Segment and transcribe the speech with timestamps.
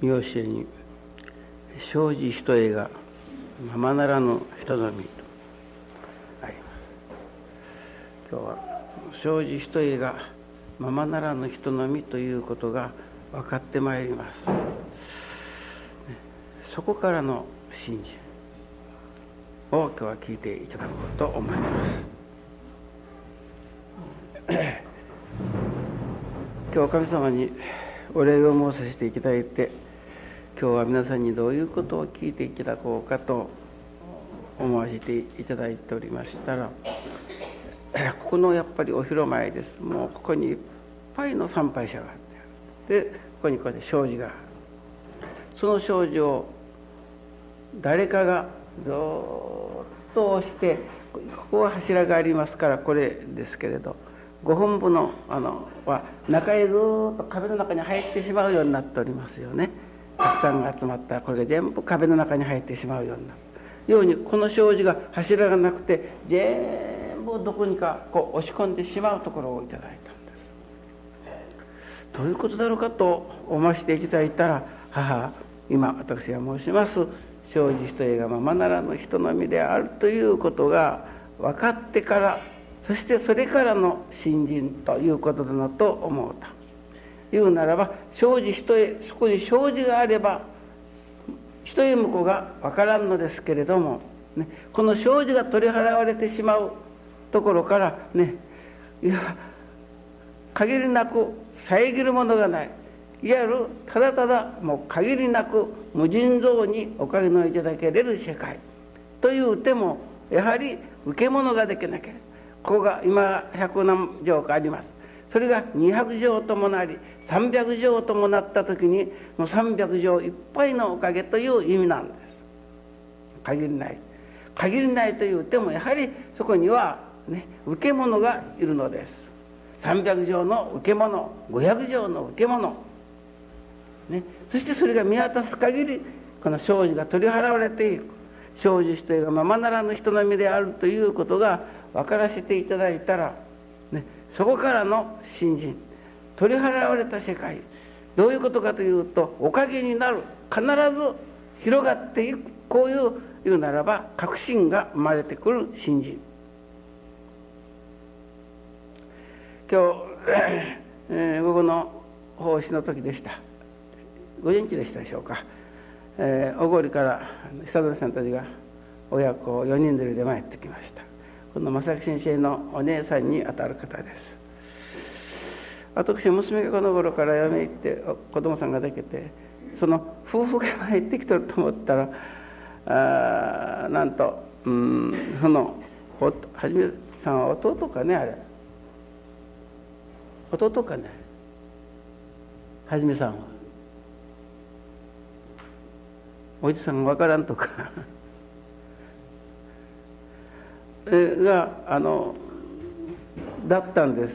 [0.00, 0.66] 見教えに
[1.92, 2.90] 「生じ人へが
[3.72, 5.10] ままならぬ人のみ」と
[6.42, 8.58] あります今日は
[9.22, 10.14] 「生じ人へが
[10.78, 12.92] ままならぬ人のみ」ということが
[13.32, 14.46] 分かってまいります、
[16.74, 17.44] そこからの
[17.84, 18.04] 信
[19.72, 21.68] 心を今日は聞いていただこうと思いま
[24.48, 24.85] す。
[26.76, 27.50] 今日神様に
[28.14, 29.70] お礼を申させていただいて
[30.60, 33.48] 今日は皆さんにどういうことを聞いていただこうかと
[34.58, 36.68] 思わせていただいておりましたら
[38.20, 39.80] ここのやっぱりお広前です。
[39.80, 40.58] もうここにいっ
[41.16, 44.30] ぱいの参拝者があってでここにこうやって障子が
[45.58, 46.46] その障子を
[47.80, 48.50] 誰かが
[48.84, 50.78] ずっと押して
[51.14, 53.96] ここは柱がありますからこれですけれど
[54.44, 56.76] ご本部のあのは中へずっ
[57.16, 59.70] と壁の中に入ってしまうようになっておりますよね。
[60.18, 69.98] たくさんが集まったらこれが全部壁の中に入ってしまうようになるようにこの障子が柱がなくて全部どこにかこう押し込んでしまうところをいただいたんで
[72.12, 72.18] す。
[72.18, 75.32] どういうことだろうかと思わせていただいたら母
[75.68, 77.06] 今私が申します。
[77.52, 81.06] 生じ人へがままならぬ人のみであるということが
[81.38, 82.40] 分かってから
[82.86, 86.46] そしてそれからの信心ということだなと思うと
[87.32, 90.42] 言うならば生じ人へそこに生じがあれば
[91.64, 94.00] 人へ向こうが分からんのですけれども、
[94.36, 96.72] ね、この生じが取り払われてしまう
[97.32, 98.36] ところからね
[99.02, 99.36] いや
[100.54, 101.32] 限りなく
[101.68, 102.70] 遮るものがない。
[103.22, 108.58] いわゆるただただもう限りなく無尽蔵におかげのいただけれる世界
[109.20, 109.98] というても
[110.30, 112.25] やはり受け物ができなければ
[112.66, 114.88] ここが今百何条かあります。
[115.32, 116.98] それが200条ともなり
[117.28, 119.04] 300条ともなった時に
[119.38, 122.16] もう300条いっぱいのおかげという意味なんです。
[123.44, 123.98] 限りない。
[124.56, 126.98] 限りないというてもやはりそこには
[127.28, 129.10] ね受け物がいるのです。
[129.84, 132.74] 300条の受け物500条の受け物。
[134.08, 136.00] ね、そしてそれが見渡す限り
[136.42, 138.16] この生じが取り払われていく。
[138.56, 141.60] 生じ人がままならぬ人並みであるということが
[141.96, 143.34] 分からせていただいたら、
[143.90, 144.04] ね、
[144.36, 145.76] そこからの信心
[146.36, 147.56] 取り払われた世界
[148.16, 150.20] どういうことかというとおかげになる
[150.50, 150.68] 必ず
[151.64, 153.12] 広がっていくこういう
[153.44, 156.20] 言うならば確信が生まれてくる信心
[159.70, 159.98] 今日、
[161.08, 162.02] えー、午後の
[162.36, 163.40] 奉仕の時でした。
[164.42, 165.44] ご元気でしたでしょうか、
[166.18, 167.30] えー、小郡から
[167.64, 168.44] 久田さんたちが
[169.10, 171.05] 親子4人連れで参ってきました。
[171.56, 174.36] この正木先生のお姉さんにあたる方です。
[175.94, 179.30] 私娘がこの頃から嫁行って子供さんができて
[179.80, 182.10] その夫婦が入ってきとると思ったら
[183.84, 185.82] あなんとうんその
[186.20, 186.30] は
[186.68, 186.90] じめ
[187.24, 188.36] さんは弟かねあれ。
[190.52, 191.04] 弟かね。
[192.86, 193.36] はじめさんは。
[196.60, 197.66] おじさんが分からんとか。
[201.06, 202.34] があの
[203.66, 204.34] だったんです。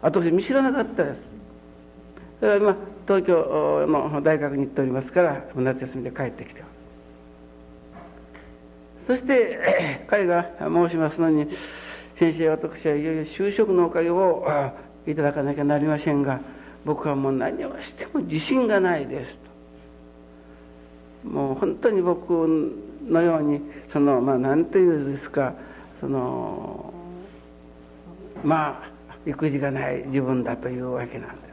[0.00, 1.32] 私見知らなかったです。
[2.40, 2.76] それは今
[3.06, 6.62] 東京の大学に行っておりますから夏休みで帰ってきて
[9.06, 11.48] そして 彼が申しますのに
[12.16, 14.44] 先生私はいよいよ就職のおかげを
[15.06, 16.40] いただかなきゃなりませんが
[16.84, 19.38] 僕はもう何をしても自信がないです
[21.24, 21.28] と。
[21.28, 22.30] もう本当に僕
[23.08, 23.60] のように
[23.92, 25.54] そのまあ何というんですか
[26.02, 26.92] その
[28.42, 28.90] まあ
[29.24, 31.52] 育児がない自分だというわけなんです。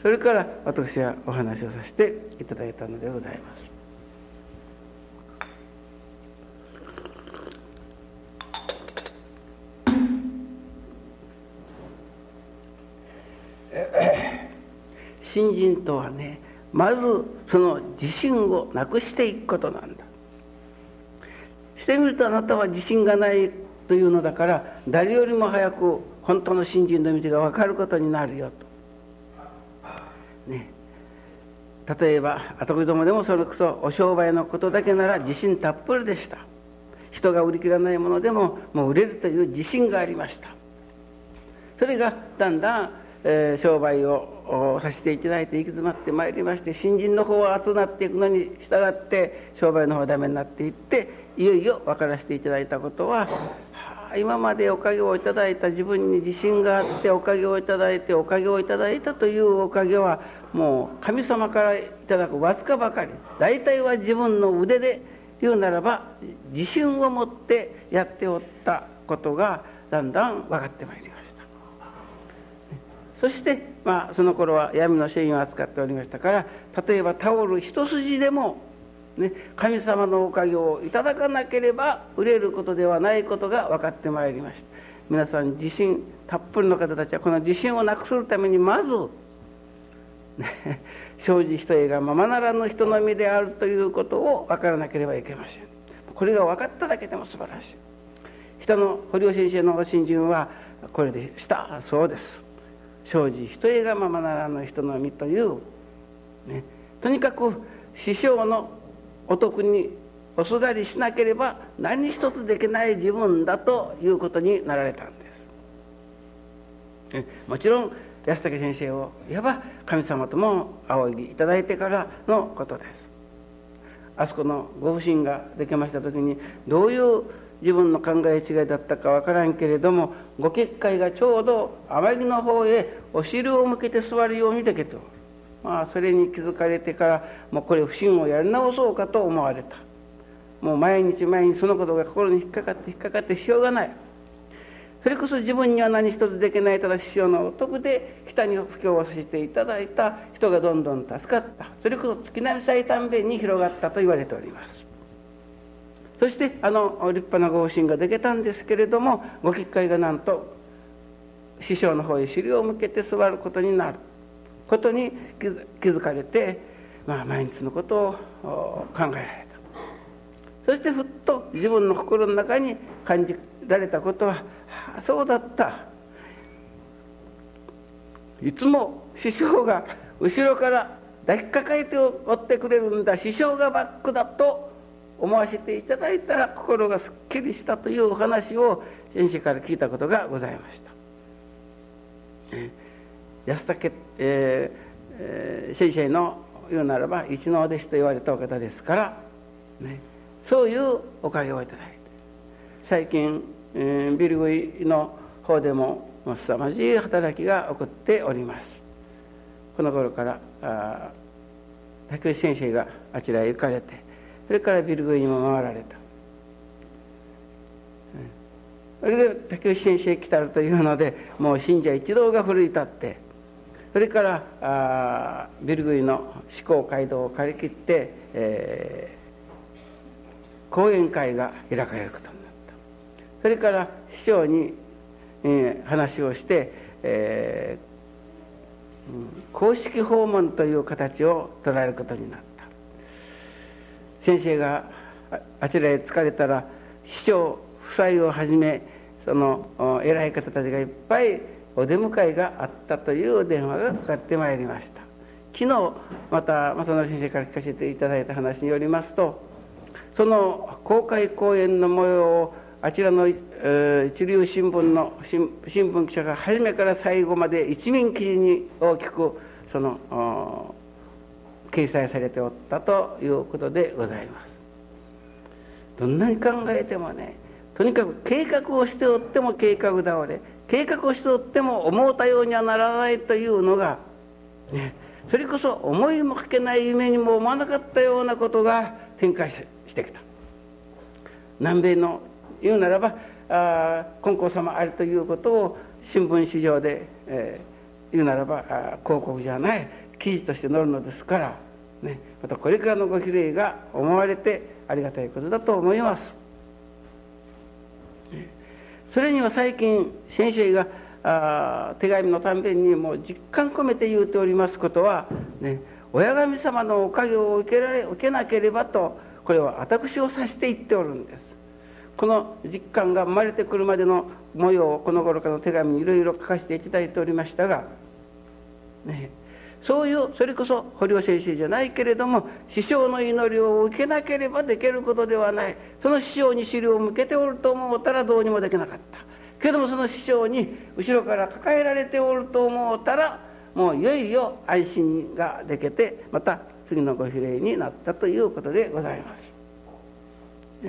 [0.00, 3.66] それから私はお話をさせていただいたのでございます。
[15.34, 16.40] 新人とはね
[16.72, 17.02] まず
[17.50, 20.05] その自信をなくしていくことなんだ
[21.86, 23.48] してみるとあなたは自信がない
[23.86, 28.66] というのだから誰よりも早く本当の信心の道が分かることになるよと。
[30.50, 30.68] ね。
[32.00, 36.38] 例えば後子供でもそれこそお商売のことだけなら自信たっぷりでした。
[37.12, 40.48] 人が売り切らないものでももう売れるという自信がありました。
[41.78, 42.90] それがだんだん、
[43.22, 53.28] えー、商売をさせていただいて行き詰まってまいりまして新人の方は集まっていくのに従って商売の方はダメになっていっていよいよ分からせていただいたことは、
[54.16, 60.20] 今までおかげをいただいた自分に自信があっておかげをいただいておかげをいただいたというおかげは
[60.52, 63.10] もう神様からいただくわずかばかり。
[63.38, 65.02] 大体は自分の腕で
[65.40, 66.04] 言うならば
[66.52, 71.22] 自信を持ってやっておったことがだんだん分かってまいりまし
[73.20, 73.20] た。
[73.20, 76.46] そして、まあ、その頃は闇の繊維を扱っておりましたから
[76.86, 78.58] 例えばタオル一筋でも
[79.16, 84.66] ね、神様のおかげをいただかなければ売れることではないことが分かってまいりました。
[85.08, 88.88] 皆さん自信たっぷりの方たちはこの自信をなくするためにまず、
[90.36, 90.80] ね、
[91.18, 95.62] 生じ一重がままならぬ人の身であるということを分からなければいけません。
[96.14, 97.68] これが分かっただけでも素晴らしい。
[98.60, 100.48] 人の堀尾先生のご信心は
[100.92, 101.80] これでした。
[101.82, 102.24] そうです。
[103.06, 105.60] 生じ一重がままならぬ人の身という、
[106.48, 106.64] ね、
[107.00, 107.62] とにかく
[107.96, 108.75] 師匠の
[109.28, 109.90] お得に
[110.36, 115.06] おすがりしなければ何一つできない自分だということになられたん
[117.10, 117.26] です。
[117.48, 117.92] もちろん
[118.26, 122.88] 安武先生をいわば神様とも仰ぎいただいてからのことです。
[124.16, 127.22] あそこのご不審ができました時にどういう
[127.62, 135.04] 自分の考え違いだったかわからんけれどもご結界がちょうど天城の方へお尻を向けて座るようにできておる
[135.66, 139.74] まあ、それに気づかれてからもうこれ不審をやり直そうかと思われた。
[140.60, 143.90] もう毎日毎日そのことが心に引っかかって引っかかってしようがない。
[145.02, 150.18] それこそ自分には何一つできないただ師匠のお得で下に布教をさせていただいた。
[150.36, 151.66] 人がどんどん助かった。
[151.82, 154.84] それこそ月並最短弁に広がったと言われております。
[156.20, 160.56] そしてあの立派なご方針ができたんですけれどもご結界がなんと
[161.60, 163.98] 師匠の方へ尻を向けて座ることになる。
[164.68, 165.46] ことに気
[165.90, 166.60] づかれて、
[167.06, 169.56] まあ、毎日のことを考えられた。
[170.66, 173.36] そしてふっと自分の心の中に感じ
[173.68, 174.42] られたことは、は
[174.98, 175.86] あ、そうだった。
[178.42, 179.84] いつも師匠が
[180.20, 183.16] 後ろから抱きかかえておってくれるんだ。
[183.16, 184.70] 師匠がバックだと
[185.18, 188.82] 思わせていただいたら心がすっきりしたというお話を
[189.14, 190.85] 先生から聞いたことがございました。
[193.46, 194.86] 安武、えー
[195.18, 199.16] えー、先生の言うならば一の弟子と言われたお方ですから、
[199.80, 200.00] ね、
[200.48, 201.96] そういうおかげをいただいて
[202.88, 203.42] 最近、
[203.74, 208.66] えー、ビルグイの方でも凄まじい働きが起こっております。
[209.76, 211.10] この頃からあ
[212.10, 213.92] 竹内先生があちらへ行かれて
[214.46, 215.96] それからビルグイにも回られた。
[219.00, 223.18] それで竹内先生来たるというのでもう信者一同が奮い立って
[223.96, 232.34] それからあビルグイの思考街道を借り切って、えー、講演会が開かれることになっ
[232.66, 232.74] た。
[233.40, 233.88] それから
[234.18, 234.74] 師匠に、
[235.44, 239.14] えー、話をして、えー、
[239.54, 242.64] 公式訪問という形を取られることになった。
[244.26, 244.90] 先生が
[245.58, 246.66] あちらへ疲れたら
[247.08, 247.58] 師匠
[247.94, 248.82] 夫妻をはじめ
[249.24, 255.06] その偉い方たちがいっぱいお出迎えがあったという電話がかかってまいりました。
[255.52, 255.92] 昨日
[256.30, 259.42] また正則先生から聞かせていただいた話によりますと
[260.14, 269.40] その公開講演の模様をあちらの、えー、一流新聞の新聞記者が初めから最後まで一面記事に大きく
[269.72, 270.74] その
[271.70, 274.46] 掲載されておったということでございます。
[275.98, 277.34] どんなに考えてもね
[277.74, 283.98] とにかく計画をしておっても計画倒れ計画をしておっても思うたようにはならないというのが、
[284.72, 284.94] ね、
[285.30, 290.20] それこそ思いもかけない夢にも思わなかったようなことが展開してきた
[291.60, 292.20] 南米の
[292.62, 293.16] 言うならば
[293.48, 295.78] あ金光様ありということを
[296.12, 298.62] 新聞紙上で、えー、言うならば
[299.04, 301.56] 広告じゃない記事として載るのですから、
[302.02, 306.45] ね、またこれからのご比例が思われてありがたいことだと思います。
[309.16, 310.86] それには最近先生が
[311.24, 315.24] あ手紙のたんびにもう実感込めて言うておりますことは、
[315.62, 315.80] ね、
[316.12, 321.40] 親神様のおかげを受けられ受けなければとこれは私を指して言っておるんです。
[322.18, 327.84] この実感が生まれてくるまでの模様をこの頃からの手紙にいろいろ書かせていただいておりましたが、
[329.06, 329.30] ね、
[329.86, 335.76] そういうそれこそ堀尾先生じゃないけれども師匠の祈りを受けなければできることではない。
[336.02, 339.18] その師匠に尻を向けておると思うたらどうにもできなかった。
[339.62, 343.38] けどもその師匠に後ろから抱えられておると思うたら
[343.74, 350.88] もういよいよ安心ができてまた次のご比例になったということでございます。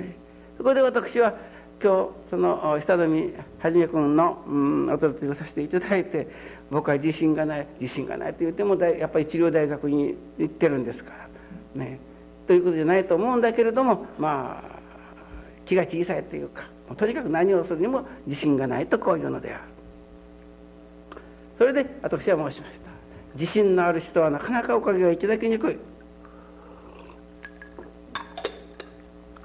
[0.56, 1.34] そこで私は
[1.80, 6.26] 今日その久富はじめ君の、うん、お取り次ぎをさせていただいて
[6.70, 11.12] 僕は自信がない自信がないと言ってもやっぱり一流大学に行ってるんですか
[11.74, 11.84] ら。
[11.84, 11.98] ね。
[12.46, 14.78] ということじゃないと思うんだけれどもまあ
[15.66, 16.64] 気が小さいというか
[16.96, 19.62] とにかく何をするにも自信がないとこういうのである。
[21.58, 22.88] それで私は申しました。
[23.34, 25.76] 自信のある人はなかなかおかげがいただきにくい。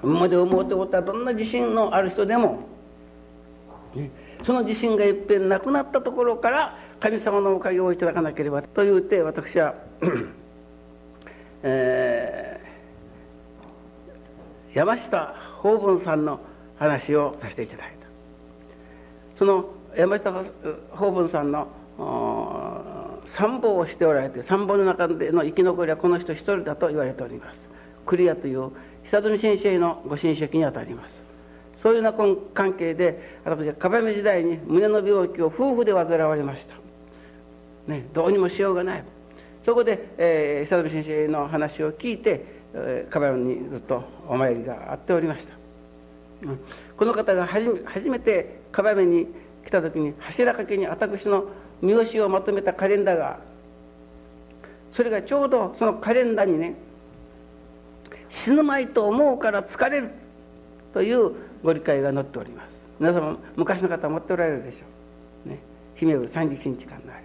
[0.02, 2.68] 今まで思うておったどんな自信のある人でも、
[4.44, 9.74] その自信がいっぺんなくなったところから神様のおかげをいただかなければと言うて私は、
[11.62, 16.40] えー、山下法文さんの
[16.78, 18.06] 話をさせていただいた。
[19.38, 20.32] その山下
[20.92, 21.68] 法文さんの
[23.36, 27.58] 参謀をしておられて参謀の中での生き残りはこの人一人だと言われております。
[28.06, 28.70] 栗屋という
[29.10, 31.14] 久富先生のご親戚にあたります。
[31.82, 36.83] そういうような関係で私は壁目時代に胸の病気を夫婦で患われました。
[37.86, 39.04] ねどうにもしようがない。
[39.64, 45.44] そこで、えー、久富先生の話を聞いて、えー、壁にずっとお参りがあっておりまし
[46.42, 46.60] た、うん、
[46.98, 49.26] この方が初めて壁目に
[49.66, 51.46] 来た時に柱掛けに私の
[51.80, 53.40] 三好をまとめたカレンダーが
[54.94, 56.74] それがちょうどそのカレンダーにね
[58.44, 60.10] 死ぬまいと思うから疲れる
[60.92, 62.68] というご理解が載っております。
[63.00, 64.78] 皆様昔の方持っておられるでしょ
[65.46, 65.58] う、ね、
[65.96, 67.23] 姫る30日間のあれ、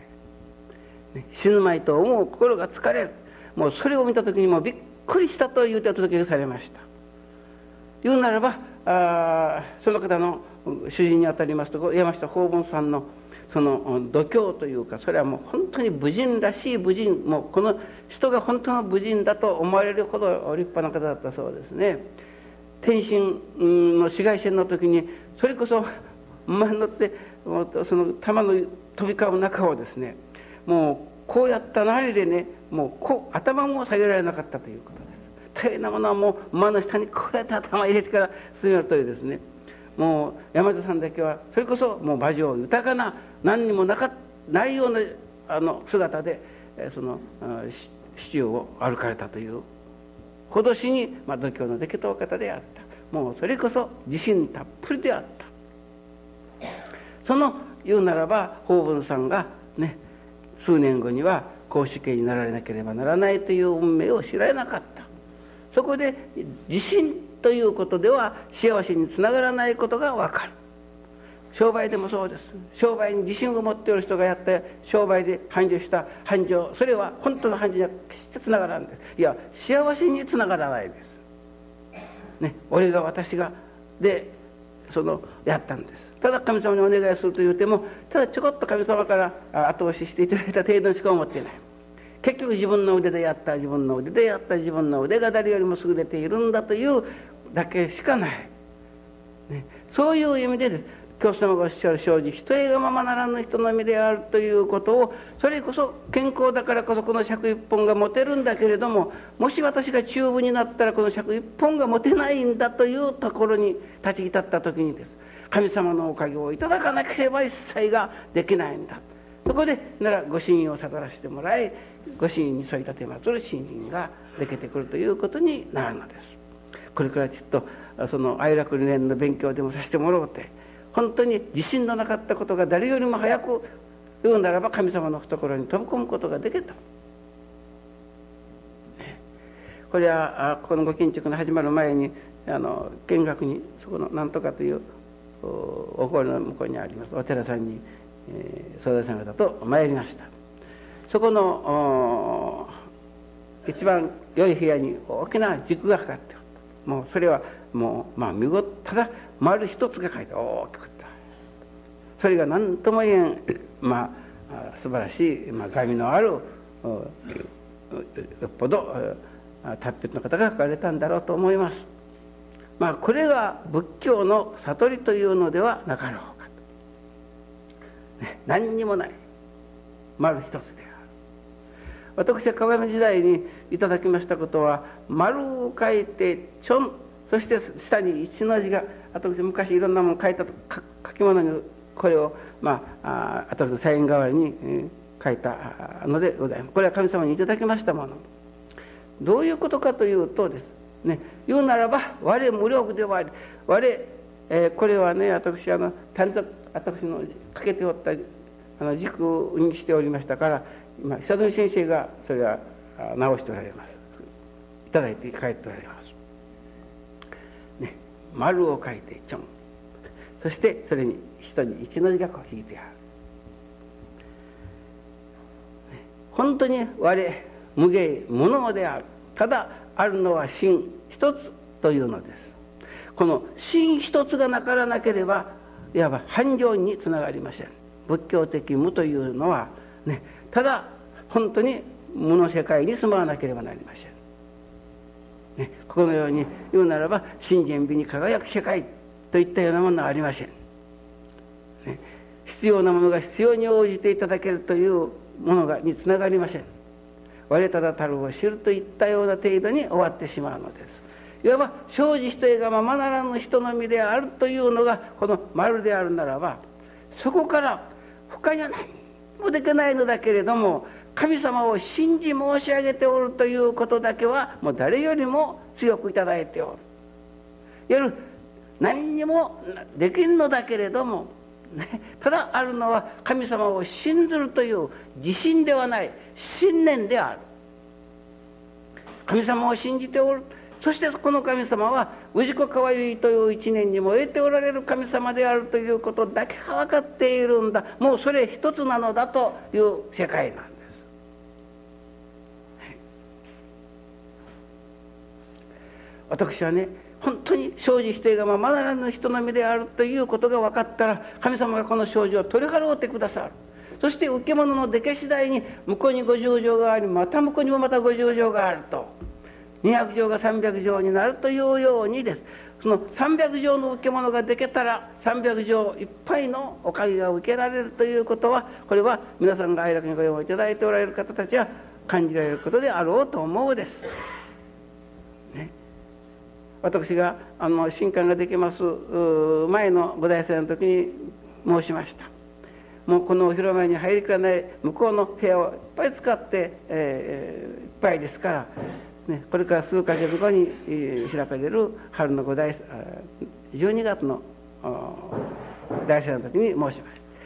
[1.31, 3.11] 死ぬまいと思う心が疲れる。
[3.55, 4.75] もうそれを見た時にもびっ
[5.05, 6.79] くりしたというてお届けされました。
[8.03, 10.41] 言うならばあその方の
[10.89, 13.03] 主人にあたりますと山下法文さんの
[13.51, 21.97] その度胸というかそれはもう本当に武人らしい武人もうこの人が本当の武人だと思われるほど立派な方だったそうですね。
[22.81, 25.85] 天津の紫外線の時にそれこそ
[26.47, 27.11] 馬に乗って
[27.43, 28.53] その玉の
[28.95, 30.15] 飛び交う中をですね
[30.69, 35.65] もうこうやったなりでねもうこう頭も下げられなかったということです。
[35.65, 38.29] 大変なものはもう馬の下にこうやって頭入れてから
[38.61, 39.39] 進めるというですね。
[39.97, 44.11] もう山田さんだけはそれこそもう馬上豊かな何にもなか
[44.47, 44.99] ないような
[45.47, 46.39] あの姿で
[46.93, 47.19] その
[48.15, 49.61] 市中を歩かれたという
[50.51, 52.61] ほどしに、まあ、度胸のできたお方であっ
[53.11, 53.17] た。
[53.17, 55.23] もうそれこそ自信たっぷりであっ
[56.61, 56.67] た。
[57.25, 59.97] その言うならば法文さんがね
[60.61, 65.03] 数年後には公主刑になられなければならないという運命を知られなかった。
[65.73, 66.15] そこで
[66.67, 70.51] 自信ということでは幸せにつながらないことが分かる。
[71.53, 72.41] 商売でもそうです。
[72.79, 78.85] 商売に自信を持っている人がやった商売で繁盛した繁盛それは本当の繁盛には決してつながらん。
[78.85, 79.35] ですいや
[79.67, 81.09] 幸せにつながらないです。
[82.41, 83.51] ね俺が私が
[83.99, 84.29] で
[84.91, 86.08] そのやったんです。
[86.21, 89.33] ただ神様にお願いすると言うてもただちょこっと神様から
[89.69, 91.53] 後押ししていただいた程度にしか思っていない。
[92.21, 97.03] 結局自分の腕でやった自分の腕でやった自分の腕が誰よりも優れているんだという
[97.53, 98.49] だけしかない、
[99.49, 100.99] ね、そういう意味でです。
[101.19, 115.18] 教師様がおっしゃる生じ人へがままならぬ人の身であるということをそれこそ健康だからこそこの尺一本が持てるんだけれどももし私が中部になったらこの尺一本が持てないんだというところに立ち至った時にです。
[115.49, 118.99] 神様のおかげをいただかなければ一切ができないんだ。
[119.45, 121.73] そこでならご神を悟らせてもらい
[122.19, 126.19] ご神に添い立てまつる信心ができてくるということになるのです。
[126.93, 130.49] これからちょっとその愛楽理念の勉強でもさせてもらおうて
[130.93, 133.63] 本当に自信のなかったことが誰よりも早く
[134.21, 136.73] 言うならば神様の懐に飛び込むことができた。
[139.91, 142.11] これはこのご建築の始まる前に
[142.47, 144.81] あの見学にそこの何とかという
[145.41, 147.15] お堀の向こうにあります。
[147.15, 147.79] お寺さんに、
[148.31, 150.25] えー、相談さん方と参りました。
[151.11, 152.69] そこの
[153.67, 156.35] 一番良い部屋に大きな軸がかかって
[156.85, 157.41] もうそれは
[157.73, 159.09] もうまあ見事ただ。
[159.39, 161.05] 丸一つが書いて大きくった
[162.21, 163.39] それが何とも言えん
[163.79, 164.13] ま
[164.51, 166.41] あ素晴らしい、まあ、紙のあるよ
[168.45, 169.15] っぽど
[169.79, 171.75] 達筆の方が書かれたんだろうと思います。
[172.79, 176.47] まあこれが仏教の悟りというのではなかろうか
[178.19, 179.11] と、ね、何にもない。
[180.17, 180.63] 丸一つである。
[182.15, 186.91] 私は川山時代にいただきましたことは丸を書いてちょん
[187.29, 188.83] そして下に一の字が
[189.13, 190.51] 私昔いろんなもの書いたと
[191.05, 191.61] 書き物に
[191.95, 194.89] これをまあ後のサイン代わりにえ、
[195.23, 195.55] 書いた
[196.05, 196.71] のでございます。
[196.73, 198.17] これは神様にいただきましたもの。
[199.21, 203.29] どういうことかというとですね言うならば我無力ではあり
[203.67, 203.99] 我
[204.49, 205.93] えー、これはね私あの
[206.73, 207.21] 私の
[207.53, 209.21] かけておったあの軸
[209.57, 210.63] にしておりましたから
[211.01, 212.59] 今久富先生がそれは
[213.15, 213.89] 直しておられます。
[214.87, 216.05] いただいて帰っておられます。
[217.79, 217.95] ね
[218.33, 219.43] 丸を書いてちょん。
[220.41, 222.93] そしてそれに人に一の字がこう引いてある、ね、
[226.31, 227.43] 本当に我
[227.75, 229.05] 無芸無能である。
[229.35, 231.51] ただあるのは心一つ
[231.81, 232.31] というのです。
[233.17, 235.51] この心一つがなからなければ
[235.93, 237.67] いわば繁盛につながりません。
[238.07, 239.67] 仏教的無というのは
[240.05, 240.85] ねただ
[241.27, 241.83] 本当に
[242.15, 248.85] 無の世界に住まわなければなりません、ね、このように言うならば真剣美に輝く世界
[249.33, 250.47] といったようなものはありません、
[251.85, 251.99] ね、
[252.45, 255.09] 必要なものが必要に応じていただけるという
[255.43, 256.78] ものがにつながりません。
[257.49, 260.99] 我ただたるを知るといったような程度に終わってしまうのです
[261.43, 266.57] いわば生じ一重がままならぬ人の身であるというのがこの丸であるならば
[267.23, 267.89] そこから
[268.29, 268.87] 他には何
[269.39, 276.77] もできないのだけれども神様を信じ申し上げておるということだけはもう誰よりも強くいただいておる。
[277.89, 278.13] いわゆる
[278.79, 279.61] 何にも
[279.97, 281.27] できんのだけれども、
[281.73, 286.11] ね、ただあるのは神様を信ずるという自信ではない
[286.59, 287.39] 信念である。
[289.25, 290.41] 神様を信じておる。
[290.81, 300.69] そしてこの神様は氏子かわいいという一年に燃えておられる神様であるということだけが分かっているんだもうそれ一つなのだという世界なんです。
[306.29, 306.87] 私はね
[307.21, 313.51] 本当に生じ否定がままならぬ人の身であるということが分かったら神様がこの生じを取り払うてくださる。
[313.99, 319.07] そして受け物の出家次第に向こうに五十条がありまた向こうにもまた五十条があると。
[319.83, 322.41] 200条が300条になるというようにです。
[322.81, 331.67] その300条の受け物ができたら300条いっぱいのおかげが受けられるということはこれは皆さんが愛楽にご用をいただいておられる方たちは
[332.07, 333.91] 感じられることであろうと思うです。
[336.81, 338.83] 私があの新刊ができます
[339.69, 341.07] 前の五代生の時に
[341.65, 342.25] 申しました。
[343.05, 348.67] もうこのお広間に入りかない向こうの部屋をいっぱい使って、えー、いっぱいですから
[349.27, 350.67] ね、これから数か月後に
[351.31, 352.75] 開かれる春の五大
[353.75, 354.41] 12月の
[356.07, 357.01] 大祭の時に申しました。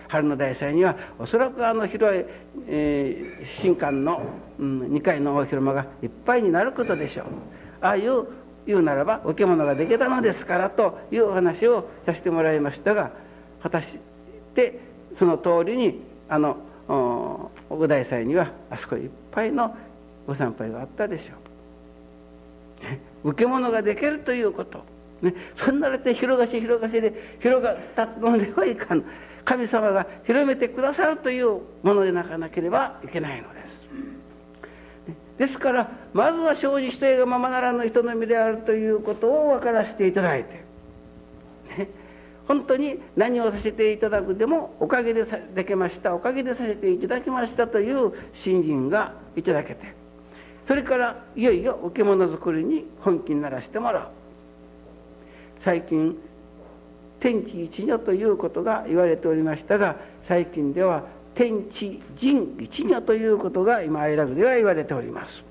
[0.07, 2.23] 春の大祭にはおそらくあの広い、
[2.67, 4.21] えー、新館の、
[4.59, 7.25] うん、2階の大広間がいっぱいになることでしょう。
[7.81, 8.27] ああいう
[8.65, 13.11] 言うならばお着物ができたのですからというお話をさせてもらいましたが
[13.61, 13.93] 果たし
[14.55, 14.79] て
[15.17, 16.57] その通りにあの
[17.69, 19.75] 五大祭にはあそこいっぱいの
[20.27, 21.33] ご参拝があったでしょ
[23.23, 23.29] う。
[23.29, 24.83] 受け物ができるということ、
[25.21, 29.03] ね、そんなれて広がし広がしで広がったのではいかん。
[29.45, 33.62] 神様が広めてくださるというものでなかなければいけないのです。
[35.37, 40.63] ですからまずは生じ否定がままならぬ人の身であるということを分からせていただいて、
[41.77, 41.89] ね、
[42.47, 49.93] 本当に何をさせていただくでもおかげでできましたおかげでさせていただきましたという信心がいただけて
[50.67, 54.07] それからいよいよ置物作りに本気にならしてもらう。
[55.63, 56.17] 最近
[57.21, 59.95] 天地一如ということが言われておりましたが
[60.27, 61.03] 最近では
[61.35, 65.41] 天地人一如ということが今愛楽では言われております。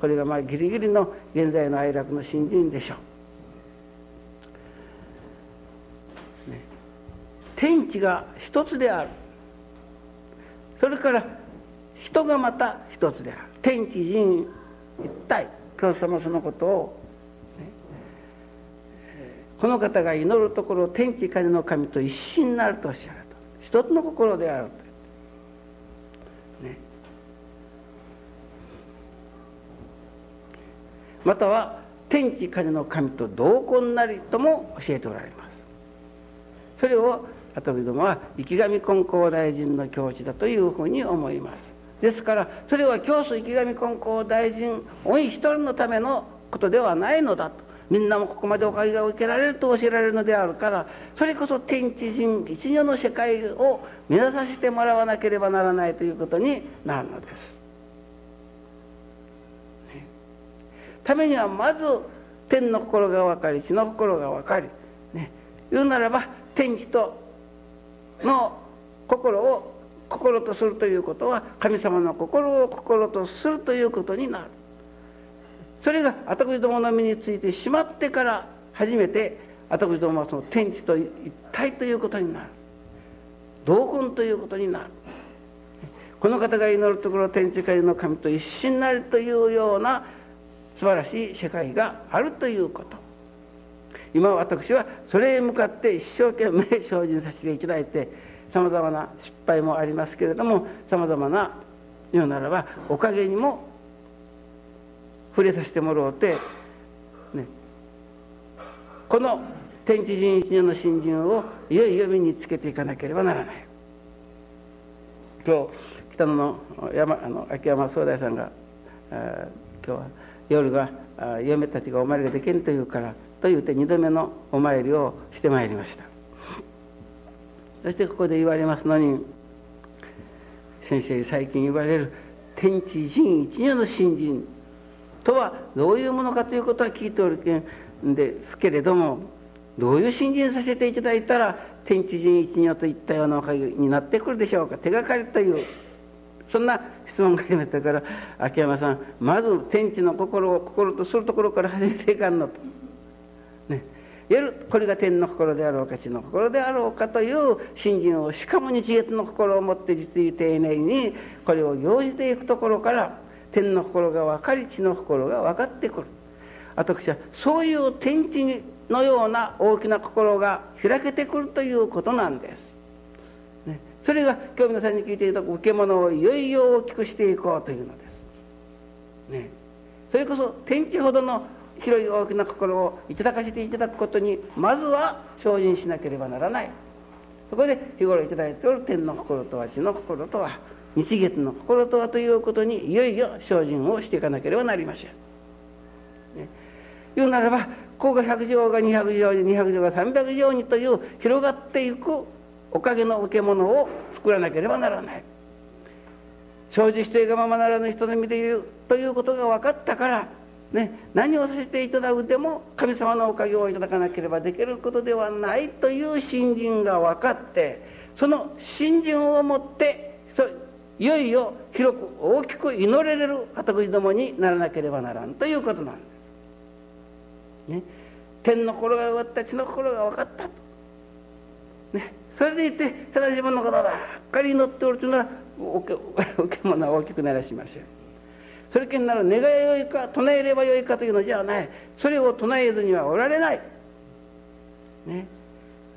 [0.00, 2.94] これがまあギリギリの現在の愛楽の新人でしょ
[6.48, 6.60] う、ね、
[7.56, 9.08] 天地が一つである。
[10.80, 11.24] それから
[12.02, 13.40] 人がまた一つである。
[13.62, 14.46] 天地人
[15.02, 15.48] 一体。
[15.76, 17.00] 教祖もそのことを、
[17.58, 17.68] ね、
[19.60, 24.83] この方が祈るところ天地風の神と一心になるとおっしゃると一つの心であると、
[26.60, 26.76] ね、
[31.24, 36.80] または天地風の神と同根なりとも教えておられます。
[36.80, 41.56] それを跡部どもは池上金光大臣の境地だというふうに思います。
[42.00, 47.73] ですからそれは教祖池上金光大臣御一人のためのことではないのだと。
[47.90, 50.86] みんなもここまでおかげが受けられると教えられるのであるから
[51.18, 57.30] それこそ天地人一如の世界を目指させてもらわなければならないということになるのです。
[59.94, 60.06] ね、
[61.04, 61.84] ためにはまず
[62.48, 64.68] 天の心が分かり地の心が分かり、
[65.12, 65.30] ね、
[65.70, 67.20] 言うならば天地と
[68.22, 68.58] の
[69.08, 69.74] 心を
[70.08, 74.44] 心とするということは神様の心を心とするということになる。
[75.84, 79.36] それが私どもの身についてしまってから初めて
[79.68, 81.10] 私どもはその天地と一
[81.52, 82.46] 体ということになる。
[83.66, 84.86] 同根ということになる。
[86.20, 90.04] この方が祈るところ天地界の神と一心なりというような
[90.78, 92.96] 素晴らしい世界があるということ。
[94.14, 98.08] 今私はそれへ向かって一生懸命精進させていただいて
[98.52, 101.50] さまざまな失敗もありますけれどもさまざまな
[102.12, 103.73] 言うならばおかげにも
[105.34, 106.38] 触れさせてもらうて、
[107.34, 107.44] ね、
[109.08, 109.40] この
[109.84, 113.66] 天地人一年の新人をいよいよ身につけていかなければならない。
[115.46, 115.68] 今日
[116.14, 116.58] 北野の
[116.94, 118.50] 山あの秋山総大さんが
[119.10, 119.50] 今
[119.84, 120.06] 日は
[120.48, 120.90] 夜が
[121.44, 126.04] 嫁たちがお参りができんというからと言うて2度目のお参りをしてまいりました。
[127.82, 129.20] そしてここで言われますのに
[130.88, 132.12] 先生最近言われる
[132.56, 134.46] 天地人一如の新人
[135.24, 137.62] とはどういうものかということは聞いておるけ
[138.06, 139.18] んですけれども
[139.78, 145.66] どういう新人させていただいたら天地人一如といったようなおかげになってくるでしょうか手がかりという
[146.52, 148.02] そんな質問が始めたから
[148.38, 152.54] 秋山さんまず天地の心を心とするところから始めていかんのと。
[153.68, 153.82] ね、
[154.28, 163.18] るこれが天の心であろうか地の心であろうかという信心をしかも日月の心を持って実に丁寧にこれを行じていくところから
[163.54, 166.06] 天の心が分かり地の心が分かってくる。
[166.76, 172.58] 私はそういう天地のような大きな心が開けてくるということなんです、
[173.66, 178.04] ね、それが今日皆さんに聞いていただく受け物をいよいよ大きくしていこうというので
[179.28, 179.50] す、ね、
[180.10, 181.46] それこそ天地ほどの
[181.80, 186.70] 広い大きな心をいただかせていただくことにまずは精進しなければならない。
[187.50, 190.58] そこで日頃いただいておる天の心とは地の心とは
[190.96, 195.06] 日月の心とはということにいよいよ精進をしていかなければなりません。
[196.36, 196.48] ね、
[197.16, 197.66] 言うならば
[197.98, 202.24] ここが100条が200条に200条が300条にという広がっていく
[202.70, 205.24] おかげの受け物を作らなければならない。
[206.72, 210.28] 生じしていがままならぬ人の見ているということが分かったから
[210.74, 217.80] ね、何をさせていただくでも神様のおかげをいただかなければできることではないという信心が分かって
[218.18, 220.18] その信心をもって
[220.98, 226.00] いよいよ広く大きく祈れれる片栗どもにならなければならんということなんで
[227.68, 227.70] す。
[227.72, 227.82] ね、
[228.42, 230.50] 天の心が終わった地の心が分かったと。
[231.94, 233.84] ね、それでいてただ自分のことばっ
[234.30, 235.28] かり祈っておるというなら
[235.58, 237.94] 受け物は大きくならしません。
[238.74, 243.60] それけんなら願いよいか唱えればよいかというのじゃないそれを唱えずにはおられない、
[245.06, 245.28] ね、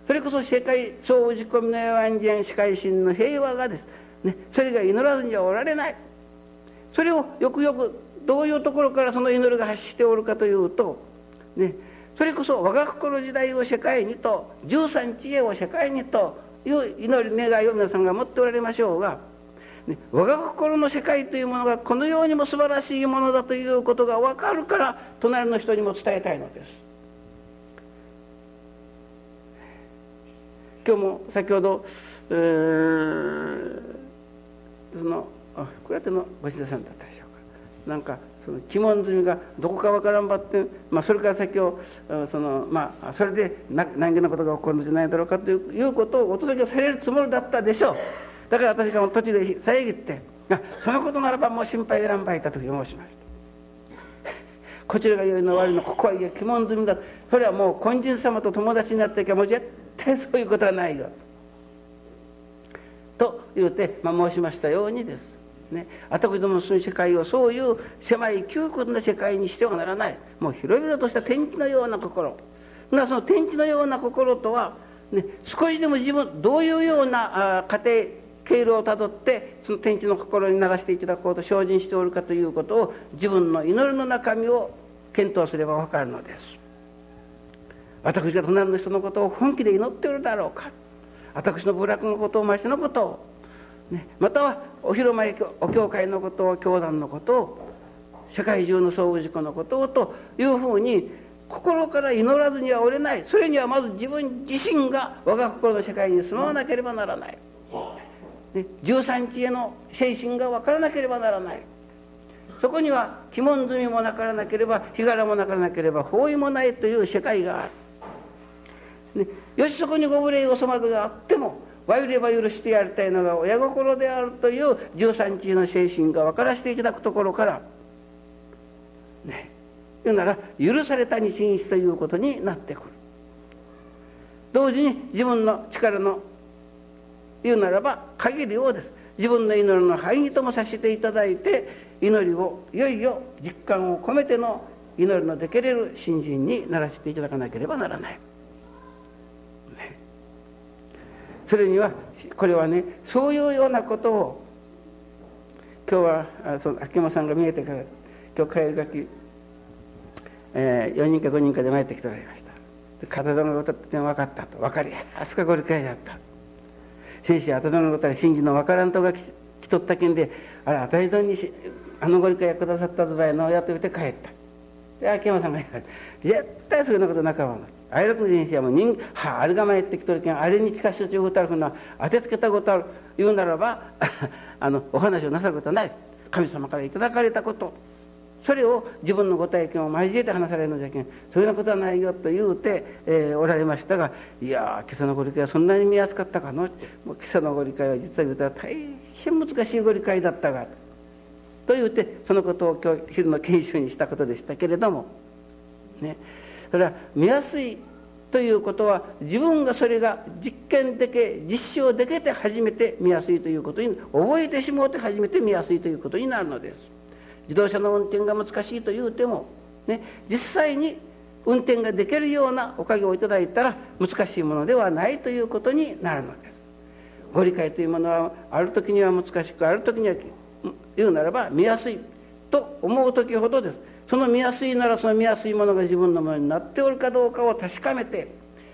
[0.05, 3.87] それこそ世界総打ち込みの安全世界心の平和がです、
[4.27, 5.95] ね、それが祈らずにはおられない。
[6.93, 11.01] それをよくよくどういうところからその祈りが発しておるかというと、
[11.55, 11.73] ね、
[12.17, 19.19] それこそ我が心時代を世界にと十三知恵を世界にという祈り願いを皆さんが持っておられましょうが
[19.87, 26.67] ね、我が心の世界というものがこのようにも素晴らしいものだということが分かるから隣の人にも伝えたいのです。
[30.85, 31.85] 今日も先ほど、
[32.29, 33.96] えー、
[34.93, 37.91] そのあ倉手のご神田さんだったでしょうか。
[37.91, 41.79] なんかその鬼門済みがどこか分からんばって、まあ、それから先を
[42.31, 47.95] その、まあ、それで何気なことが起こるんじゃないだろうかということをお届けされるつもりだったでしょう。
[48.49, 50.21] だから私が途中で遮って
[50.85, 53.17] そのことならばもう心配いらんばいた時申しました。
[54.87, 56.97] こちらが言うの悪いのここはいや鬼門済みだ。
[57.29, 61.09] それはもう根人様と友達になっていけばもう絶対そういうことはないよ。
[63.17, 65.37] と言うて、まあ、申しましたようにです。
[65.71, 70.17] ね、私どもの住む世界をそういう狭い窮屈な世界にしてはならない。
[70.39, 72.37] もう広々とした天地のような心。
[72.89, 74.77] その天地のような心とは、
[75.11, 78.05] ね、少しでも自分どういうようなあ家庭
[78.45, 84.71] 経路をたどってその天地の心にならしていただこうと精進しておるかということを自分の祈りの中身を
[85.13, 86.45] 検討すれば分かるのです。
[88.03, 90.69] 私が隣の人のことを本気で祈っておるだろうか。
[91.37, 93.25] 私の部落のことを町のことを、
[93.91, 97.75] ね、またはお広間お教会のことを教団のことを
[98.35, 101.11] 世界中の総事故のことをというふうに
[101.47, 103.23] 心から祈らずにはおれない。
[103.29, 107.37] それにはまず自分自身が我が心の世界に住まわなければならない。
[108.55, 111.61] ね、13日への精神が分からなければならない。
[112.59, 117.71] そこには鬼門済みもなからなければ日柄もなからなければ包囲もないという世界がある、
[119.17, 127.61] ね、よしそこにご無礼お粗末があってもわゆれば許してやりたいのが親心であるという13日の精神が分からせていただくところから
[129.25, 129.49] ね
[130.03, 132.85] 言うなら許されたに真摯ということになってくる。
[134.53, 136.19] 同時に自分の力の
[137.43, 138.89] 言うならば限りをです。
[139.17, 144.63] 自分の祈りの範囲ともさせていただいて祈りをいよいよ実感を込めての
[144.97, 148.19] 祈りのできれる新人にならせていただかなければならない、
[149.75, 149.97] ね、
[151.47, 151.91] それには
[152.35, 154.47] これはねそういうようなことを
[155.89, 157.83] 今日はその秋山さんが見えてから
[158.37, 159.07] 今日帰り時、
[160.53, 163.07] えー、4人か5人かで参ってきておられました。
[163.07, 164.57] 片手のことって分かったと。
[164.57, 166.17] 分かりやすくご理解だった。
[167.23, 169.21] 先生頭のことは信じの分からんとが来
[169.69, 170.29] とったけんで
[170.65, 171.37] あれ当たり前に
[172.01, 174.29] あのご理解くださったぞばいのやってみて帰った。
[174.99, 175.87] で秋山さんが言われて
[176.23, 177.57] 絶対そういうことなかわ
[177.91, 182.85] あいらく人生はもう人はあれが参ってきとるけんあれに聞かせてちゅうことあるふうな当てつけたことある
[183.17, 183.83] 言うならば
[184.59, 185.91] あのお話をなさることはない。
[186.29, 187.73] 神様からいただかれたこと。
[188.45, 196.69] それを自分のご体験を交えて話されるのじゃけんそういうようなことはないよと言うて、えー、おられましたがいや今朝のご理解はそんなに見やすかったかのもう
[197.15, 198.73] 今朝のご理解は実は言うたら大
[199.15, 200.65] 変難しいご理解だったが
[201.67, 205.07] と言うてそのことを今日昼の研修にしたことでしたけれども
[205.99, 206.15] ね。
[206.71, 207.77] それは見やすい
[208.31, 216.75] ということは自分がそれが実験でけ実証でけて初めて見やすいということに覚えてしもうて初めて見やすいということになるのです。
[217.43, 219.47] 自動車の運転が難しいと言うても、
[219.87, 220.97] ね、実際に
[221.45, 226.53] 運転ができるようなおかげをいただいたら難しいものではないということになるのです。
[227.33, 230.15] ご理解というものはある時には難しくある時には
[230.95, 231.99] 言うならば見やすい
[232.51, 233.75] と思う時ほどです
[234.09, 238.27] その見やすいならその見やすいものが自分のものになっておるかどうかを確かめて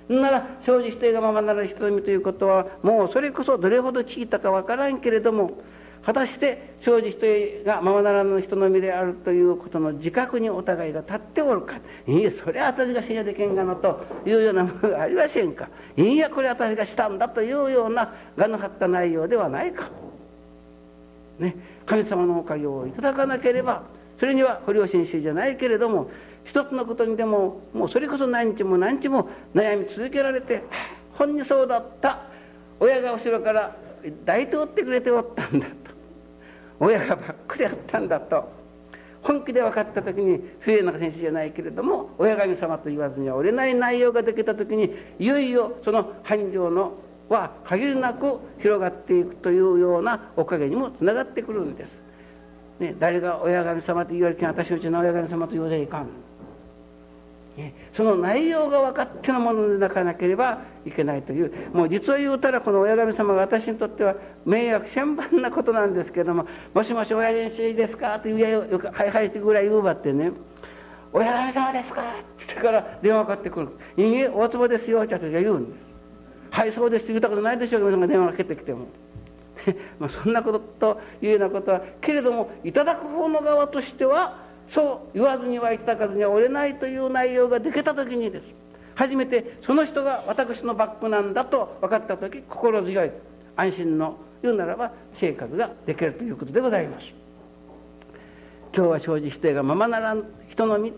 [0.10, 5.62] なら生じ人がままなら人のみということはもうそれこそどれほど聞いたかわからんけれども
[6.06, 11.78] 果たして生じ人がままならぬ人の身であるということの自覚にお互いが立っておるか。
[12.08, 15.70] いいえそれは私が信用できんがのというようなものがありませんか。
[15.96, 19.90] いいやこれは私がしたんだというようながの張った内容ではないか、
[21.40, 23.84] ね、神様のおかげをいただかなければ
[24.20, 26.10] それには不良心衆じゃないけれども
[26.46, 30.64] 一つのことにでももうそれこそ何日も何日も悩み続けられて
[31.14, 32.20] 本にそうだった。
[32.80, 33.76] 親が後ろから
[34.26, 35.74] 抱いておってくれておったんだと。
[36.80, 38.52] 親がばっくりあったんだと。
[39.22, 46.98] 本気で分かった時に末永先生じゃないけれども親神様と言わずには折れない内容ができた時にいよいよその繁盛の
[47.30, 52.03] は限りなく広がっていくというようなおかげにもつながってくるんです。
[52.84, 56.08] ね、誰が親神様と言われて私のうちの親神様と言われいかん。
[57.96, 70.32] その内容が分かってのものでなかなければいけないというもう実を言うたらこの親神様が私にとっては迷惑千万なことなんですけども「もしもし親父にですか?」と言うやよく「はいはい」ってぐらい言うばってね
[71.14, 73.68] 「親神様ですか?」って言ってから電話かかってくる
[73.98, 75.84] 「いいえ大坪ですよ」って私が言うんです
[76.50, 78.88] 「はいそうです」って言ったことないでしょうけど電話かけてきても。
[80.00, 84.38] まあそんなことというようなことはけれどもいただく方の側としては
[84.70, 88.44] そう言わずにはいたかずには折れないという内容ができた時にです。
[88.96, 93.12] 初めてその人が私のバックなんだと分かった時心強い
[93.56, 97.06] 安心の言うならば生活ができるということでございます。
[98.76, 100.94] 今日は生じ否定がままならん人の身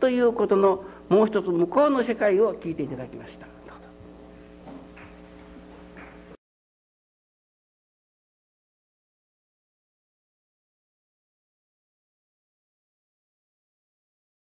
[0.00, 3.45] ということのもう一つ向こうの世界を聞いていただきました。